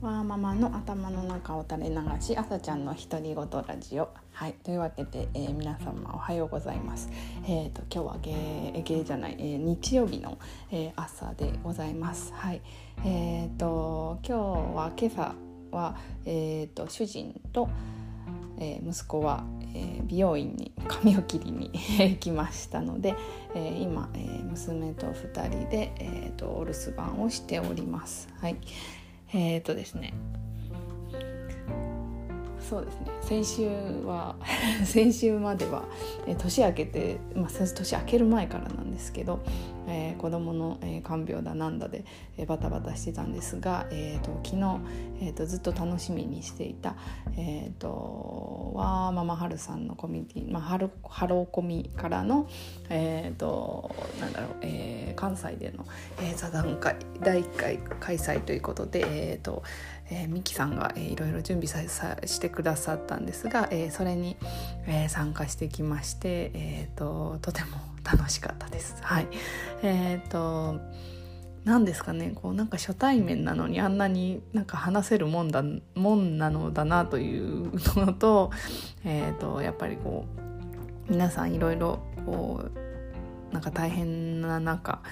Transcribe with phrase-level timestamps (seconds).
[0.00, 4.08] わーママの頭の中を垂れ流し朝ちゃんの独り言ラジオ。
[4.32, 7.10] はいというわけで、えー、皆様おはようございます。
[7.46, 10.38] えっ、ー、と今日はゲゲじゃない、えー、日曜日の、
[10.70, 12.32] えー、朝でございます。
[12.32, 12.62] はい
[13.04, 14.40] えっ、ー、と今日
[14.74, 15.34] は今朝
[15.70, 15.94] は
[16.24, 17.68] えっ、と主人と、
[18.58, 19.44] え息子は、
[19.74, 21.70] え美容院に髪を切りに
[22.00, 23.14] 行きましたので、
[23.54, 28.28] え今、え娘と2人で、えーとお留守番をしております。
[28.40, 28.56] はい。
[29.32, 30.14] えっ、ー、とですね。
[32.70, 33.06] そうですね。
[33.22, 33.68] 先週
[34.06, 34.36] は
[34.86, 35.82] 先週までは、
[36.28, 39.40] え年明けて、まあ、年明ける前からなんですけど、
[39.88, 42.04] えー、子供の、えー、看病だなんだで、
[42.38, 44.78] えー、バタバタしてたんですが、えーと、昨日、
[45.20, 46.94] えーと、ずっと楽しみにしていた、
[47.36, 52.48] えーと、わーママハルさんのコミュニティ、まあ、ハロハローコミからの、
[52.88, 55.84] えー、となんだろう、えー、関西での、
[56.20, 59.64] えー、座談会第1回開催ということで、えーと
[60.10, 64.36] えー、ミキさんが、えー、いろいろ準備ささしてくださったんですが、えー、それに、
[64.86, 67.68] えー、参加してきまして、えーと、とても
[68.04, 68.96] 楽しかったです。
[69.02, 69.28] はい、
[69.82, 70.80] えっ、ー、と
[71.64, 72.32] 何ですかね。
[72.34, 75.62] こうなんか初対面なのにあんなになんか話せるもんだ
[75.94, 78.50] もんなのだなというのと,、
[79.04, 80.24] えーと、やっぱりこ
[81.08, 85.02] う皆さんいろいろこうなんか大変な中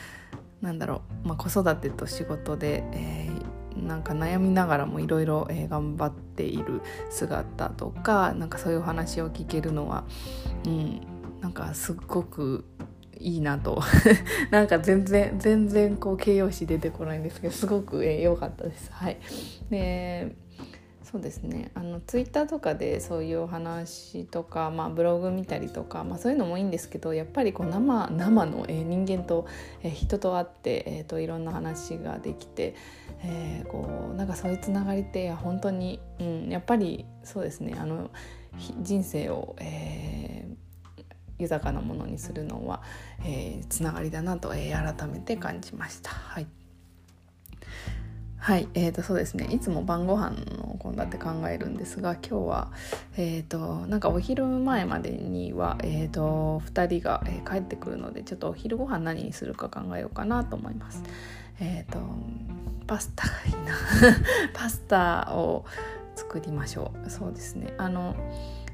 [0.63, 3.28] なんだろう、まあ、子育てと仕事で、えー、
[3.87, 10.05] なんか悩みながらもいろいろ頑張っている姿とかなんかそういうお話を聞けるのは、
[10.65, 11.01] うん、
[11.41, 12.65] なんかすっごく
[13.19, 13.83] いいなと
[14.51, 18.91] なんか全然全然こう形容詞出てこないんですけどすごく良、えかったです。
[18.93, 19.19] はい、
[19.71, 20.37] で
[21.11, 21.71] そうですね。
[21.75, 29.47] あのツイッターとかでそういうお話とか、まあ、ブログ見たりとか、まあ、そういうのもいいんですけどやっぱりこう生生の、えー、人間と、
[29.83, 32.75] えー、人と会って、えーと、いろんな話ができて、
[33.23, 37.75] えー、こうなんかそういうつながりって本当に、うん、やっぱりそうですね。
[37.79, 38.11] あの
[38.83, 41.03] 人生を、えー、
[41.39, 42.83] 豊かなものにするのは、
[43.25, 46.11] えー、つながりだなと、えー、改めて感じました。
[46.11, 46.58] はい。
[48.39, 49.49] はい、えーとそうですね。
[49.51, 52.73] いつも晩ご飯の献立考えるんですが今日は、
[53.17, 61.03] えーと、なんかお昼前までには、えーと、2人が、え、帰ってくるのでちょっとお昼ご飯何にするか考えようかなと思います。
[61.61, 61.99] えーと
[62.89, 63.75] パスタがいいな。
[64.55, 65.67] パスタを
[66.17, 67.11] 作りましょう。
[67.11, 67.75] そうですね。
[67.77, 68.17] あの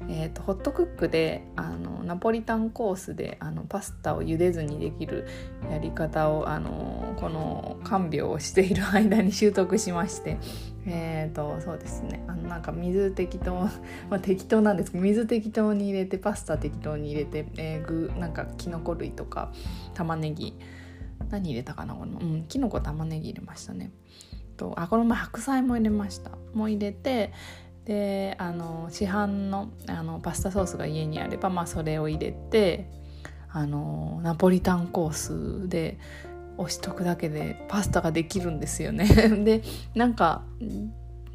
[0.07, 5.27] えーと、ホットクックであのナポリタンコースであのパスタを茹でずにできる
[5.69, 10.37] やり方をあのこの看病をしている間に習得しまして
[10.85, 12.23] えーとそうですね。
[12.27, 13.53] あのなんか水適当、
[14.09, 19.51] まあ、適当なんですけど水適当に入れてパスタ適当に入れて、えー、具なんかきのこ類とか
[19.95, 20.55] 玉ねぎ
[21.31, 23.91] 何入れたかなこの、うん、きのこ玉ねぎ入れましたね。
[24.57, 26.31] とあこの前白菜も入れました。
[26.53, 27.33] もう入れて
[27.85, 32.89] であの市販のあのパスタソースが家にあれば、まあ、それを入れて
[33.49, 35.99] あのナポリタンコースで
[36.57, 39.07] 押しとくだけでパスタができるんですよね。
[39.45, 39.61] で
[39.93, 40.43] なんか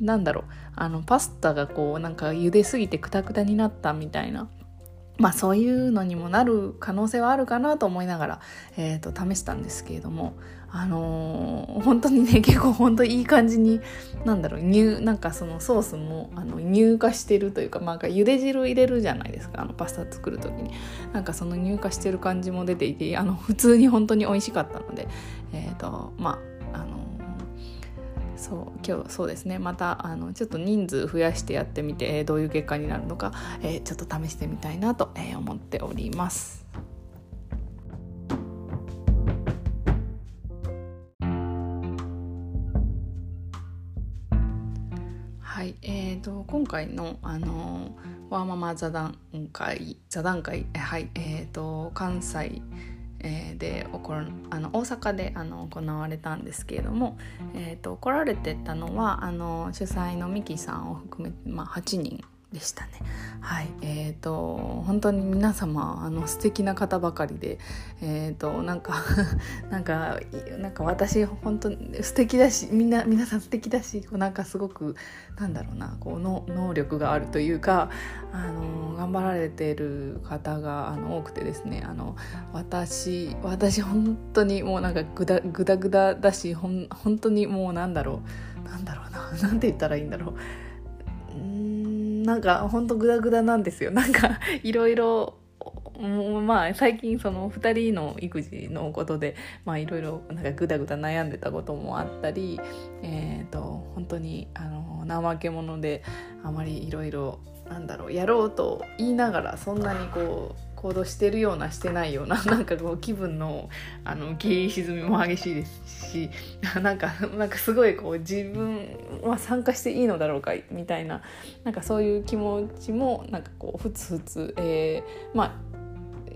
[0.00, 0.44] なんだろう。
[0.76, 4.48] あのパスタがこうなんか茹ですぎてクタクタになったみたいな。
[5.18, 8.40] まあそういうのにもなる可能性はあるかなと思いながら、
[8.78, 10.34] えーと、試したんですけれども。
[10.72, 13.80] あのー、本当にね結構本当いい感じに
[14.24, 20.70] なんだろう乳なんかそのソースもあの乳化してるというか,、まあ、なんか茹で汁入れるじゃないですかあのパスタ作る時に
[21.12, 25.08] なんかその乳化してる感じも出ていてあの普通に本当に美味しかったので
[25.52, 26.38] えっ、ー、とま
[26.72, 27.00] ああの
[28.36, 33.32] そう今日そうですねまたあのちょっと人数増やしてやってみて、え、どういう結果になるのか、
[33.62, 36.64] え、ちょっと試してみたいなと、え、思っております。
[45.50, 47.96] はい、えーと、今回の、あの
[48.30, 49.18] ワーママ座談
[49.52, 52.62] 会座談会はいえーと関西
[53.18, 54.14] えー、でこ
[54.50, 57.18] あの大阪であの行われたんですけれども、
[57.54, 62.90] えーと、来られてたのはあの主催のミキさんを含めて、まあ、8人でしたね。
[63.40, 67.58] はい、えっ、ー、と本当に皆様あの素敵な方ばかりで、
[68.02, 68.94] えっ、ー、となんか
[69.70, 70.18] なんか
[70.58, 74.96] なんか私本当に素敵だしみんな皆さん素敵だしこうなんかすごく
[75.38, 77.88] なんだろうなこうの能力があるというか
[78.32, 82.16] あの頑張られている方があの多くてですねあの
[82.52, 88.22] 私私本当にもうなんかグダグダグダだしほん本当にもうなんだろ
[88.66, 90.34] うなんだろうななんて言ったらいいんだろう。
[92.24, 93.90] なんかほんとグダグダなんですよ。
[93.92, 95.34] なんかいろいろ
[96.46, 102.58] まあ最近その2人の育児のことでまあいろいろなんかグダグダ悩んでたこともあったり
[103.02, 103.60] えっ、ー、と
[103.94, 106.02] 本当にあの怠け者で
[106.42, 107.38] あまりいろいろ
[107.68, 113.68] なんだろうやろうと言いながらそんなにこう行動してるようなしてないような なんかこう気分の
[114.02, 116.30] あの浮き沈みも激しいですし
[116.82, 118.88] なんかなんかすごいこう自分
[119.22, 121.20] は参加していいのだろうかみたいな
[121.64, 125.70] なんかそういう気持ちもなんかこうふつふつ、えー、まあ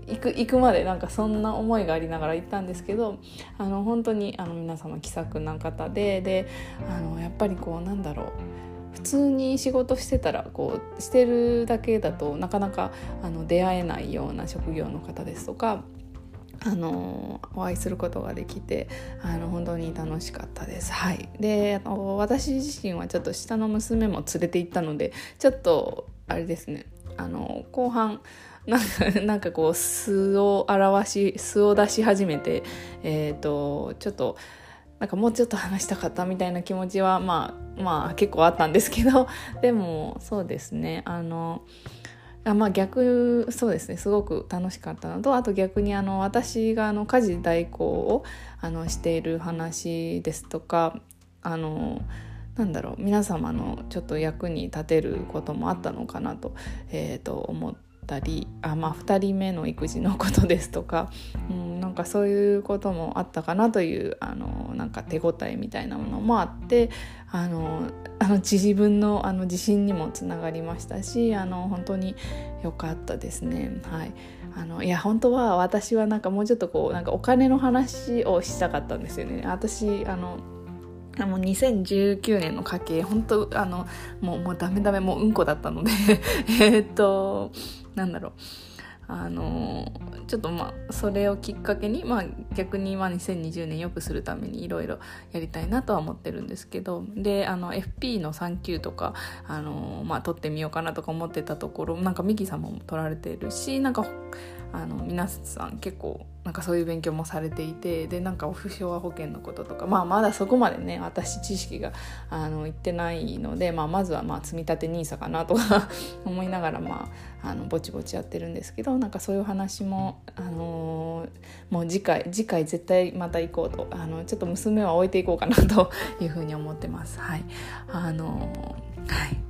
[0.07, 3.17] 行く行くまでなんかそんな思いがありながら行ったんですけど
[3.57, 6.47] あの本当にあの皆様気さくな方でで
[6.87, 8.64] あのやっぱりこうなんだろう
[8.95, 15.83] 普通に仕事してたらこうしてるだけだとなかなかあの出会えないような職業の方ですとか
[16.61, 18.87] あのお会いすることができて
[19.21, 20.91] あの本当に楽しかったです。
[20.91, 26.85] はい、であの私自身はちょっと下の娘も連れて行ったのでちょっとあれですね
[27.17, 28.21] あの後半
[28.65, 32.63] なんかなんかこう素を表し素を出し始めて
[33.03, 34.37] え、ー、とちょっと
[34.99, 39.27] なんかもうちょっと話したかったみたいな気持ちはまあまあ結構あったんですけど
[39.61, 41.01] でもそうですね。
[41.05, 41.63] あの
[42.43, 43.97] あまあ逆そうですね。
[43.97, 48.23] すごく楽しかったのとあと逆にあの私があの家事代行を
[48.61, 50.99] あのしている話ですとか
[51.41, 52.01] あの
[52.55, 56.55] なんだろう皆様のちょっと役に立てることもあったのかなと,、
[56.89, 57.75] えー、と思っ
[58.07, 61.11] たりあ、まあ、2人目の育児のことですとか、
[61.49, 66.89] うん、なんかそういうこともあったかなというあのなんか手応えみたいなものもあって
[67.31, 72.15] あのあの自分のあの自信にもつながりましたしあの本当に
[72.63, 73.79] 良かったですね。
[73.83, 74.13] はい
[74.57, 79.43] あのいや本当は私はなんかもうちょっとこうなんかお金の話をしたかったんですよね。
[79.45, 80.39] 私あの
[81.27, 83.85] もう2019年の家計本当あの
[84.21, 85.91] もうもうダメダメもううんこだったので
[86.59, 87.51] えっと
[87.93, 88.31] なんだろう
[89.07, 89.91] あの
[90.27, 92.23] ちょっとまあそれをきっかけに、まあ、
[92.55, 94.99] 逆にまあ2020年よくするためにいろいろ
[95.31, 99.13] やりたいなとは思ってるんですけどであの FP の3級とか
[99.47, 104.05] あの、まあ、取ってみようかなとか思ってたところなんかミキさんも取られてるしなんか
[104.75, 111.93] あの皆さん結構なんかそういう勉強もされていてでなんかオフショア保険のこととか、まあ、まだそこまでね私知識が
[112.29, 115.89] あのいってないので、まあ、まずはまあ積み立て NISA かなとか
[116.25, 117.09] 思いながら、ま
[117.41, 125.89] あ、あのぼちぼちやってるんですけどなんかそういう話も、あのー、もう次回次回絶対また行こうとあのちょっと娘は置いていこうかなと
[126.19, 127.19] いうふうに思ってます。
[127.19, 127.45] はい
[127.87, 129.44] あのー、はい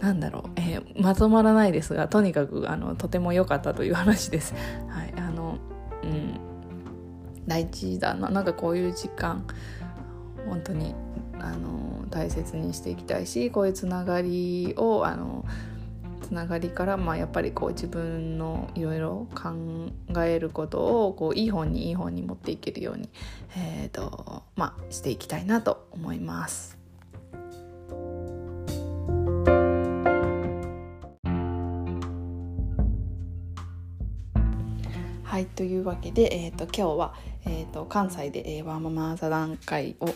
[0.00, 4.54] なんだろう、えー、まとまらないですがとにかくあのとても良かったという話です。
[4.88, 5.58] はい、あの
[6.02, 6.40] うん
[7.46, 9.44] 大事だななんかこういう時間
[10.46, 10.94] 本当に
[11.40, 15.46] あの大切にしていきたいしこういうつながりをあの
[16.28, 23.08] つながりから、まあ、やっぱりこう自分のいろいろ考えることをこういい方にいい方に持っていけるように、
[23.56, 26.77] えーとまあ、していきたいなと思います。
[35.38, 37.14] はいというわけで、えーと、今日は、
[37.46, 40.08] えーと、関西で、えー、ワーママ座談会を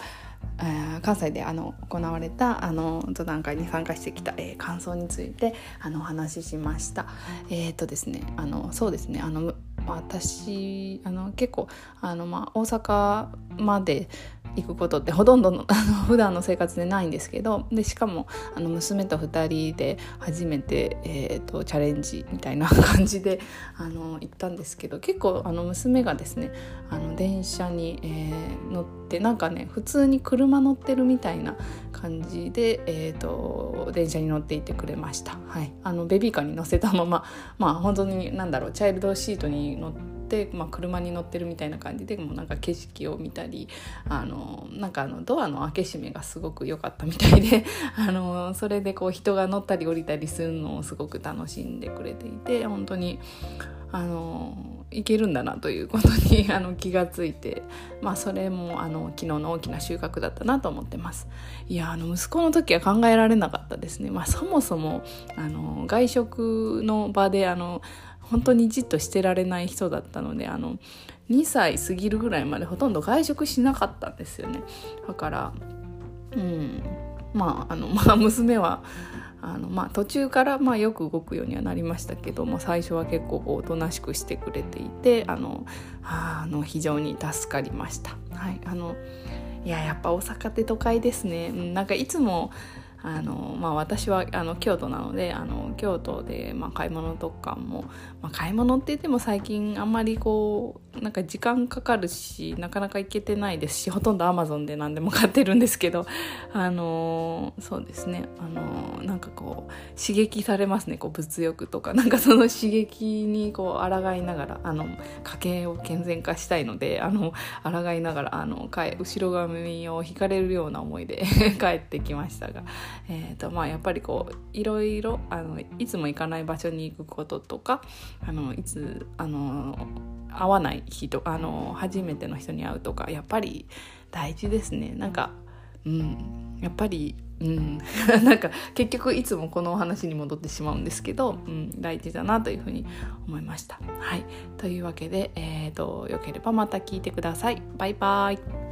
[1.00, 7.06] 関西であの行われたあの座談会に参加してきた、えー、感想についてあのお話ししました。
[7.50, 9.54] えっ、ー、とですねあのそうですねあの
[9.86, 11.68] 私あの結構
[12.00, 13.28] あの、まあ、大阪
[13.62, 14.08] まで
[14.56, 23.40] 行くことってほとんどの あの普段の生活でないんですけどでしかもあの娘と2人で初めて、えーと、チャレンジみたいな感じで
[23.76, 26.52] あの行ったんですけど結構あの娘がですね
[26.90, 31.56] あの電車に、えー、乗ってなんかね普通に車乗ってるみたいな
[32.02, 35.38] 感じで、えーと、電車に乗っていてくれました。
[35.47, 37.25] はい、あのベビーカーに乗せたまま
[37.59, 39.92] まあ本当に何だろうチャイルドシートに乗っ
[40.28, 43.68] て、まあ、車に乗ってるみたいな感じでもうなんか景色を見たり
[44.09, 47.64] あのなんかあのドアの開け閉めがすごく良かったみたいで
[47.97, 53.21] あのそれでこう人が乗ったり降りたりするのをすごく楽しんでくれていて本当に
[53.92, 57.62] あのいけるんだなということに あの気がついて、
[58.00, 61.28] まあ、それもあの昨日の大きな収穫だったなと思ってます。
[61.68, 65.02] いやあの息子の時は考えられなかったですね、まあ、そもそも
[65.37, 67.82] あの外食の場であの
[68.20, 70.78] 本当にじっとしてられない人だったのであの
[71.30, 74.62] 2歳過ぎるぐらいまでほとんど外食しなかったんですよね。
[75.06, 75.52] だから
[76.37, 76.82] うん。
[77.34, 78.82] まああの、 まあ、娘は
[79.40, 85.66] あの、まあ、途中からまあよく動くようにはなりましたけども最初は結構おとなしくしてくれていてあの
[86.04, 88.16] あの非常に助かりました。
[88.34, 88.94] はい、あの
[89.64, 91.50] いややっぱ大阪って都会ですね。
[91.50, 92.50] なんかいつも
[93.04, 97.86] あのまあ、私はあの京都なのであの京都で、まあ、買い物とかも、
[98.22, 106.06] まあ、買い物って言っても最近あんまりこうなんか時間かかるしなかなか行けてないですしほとんどアマゾンで何でも買ってるんですけど
[106.52, 108.28] あのそうですね。
[108.38, 110.99] あのなんかこう刺激されますね。
[110.99, 111.94] こう物欲とか。
[111.94, 114.87] なんかその刺激にこう抗いながらあの
[115.25, 117.32] 家計を健全化したいのであの
[117.62, 121.25] 抗いながらあの後ろ髪を引かれるような思いで
[121.58, 122.64] 帰ってきましたが、
[123.08, 127.82] えーとまあ、やっぱりこういろいろあのいつも行かない場所に行くこととか
[128.26, 129.76] あのいつあの
[130.38, 133.66] 会わない人あの初めての人に会うとかやっぱり
[134.10, 134.92] 大事ですね。
[134.96, 135.30] なんか
[135.84, 136.58] うん。
[136.60, 137.78] やっぱりうん、
[138.22, 142.86] なんか結局いつもこのお話に戻ってしまうんですけど、うん、大事だなというふうに
[143.26, 143.80] 思いました。
[143.98, 144.24] はい、
[144.58, 147.60] というわけで、えーと、よければまた聞いてください。
[147.76, 148.72] バイバイ。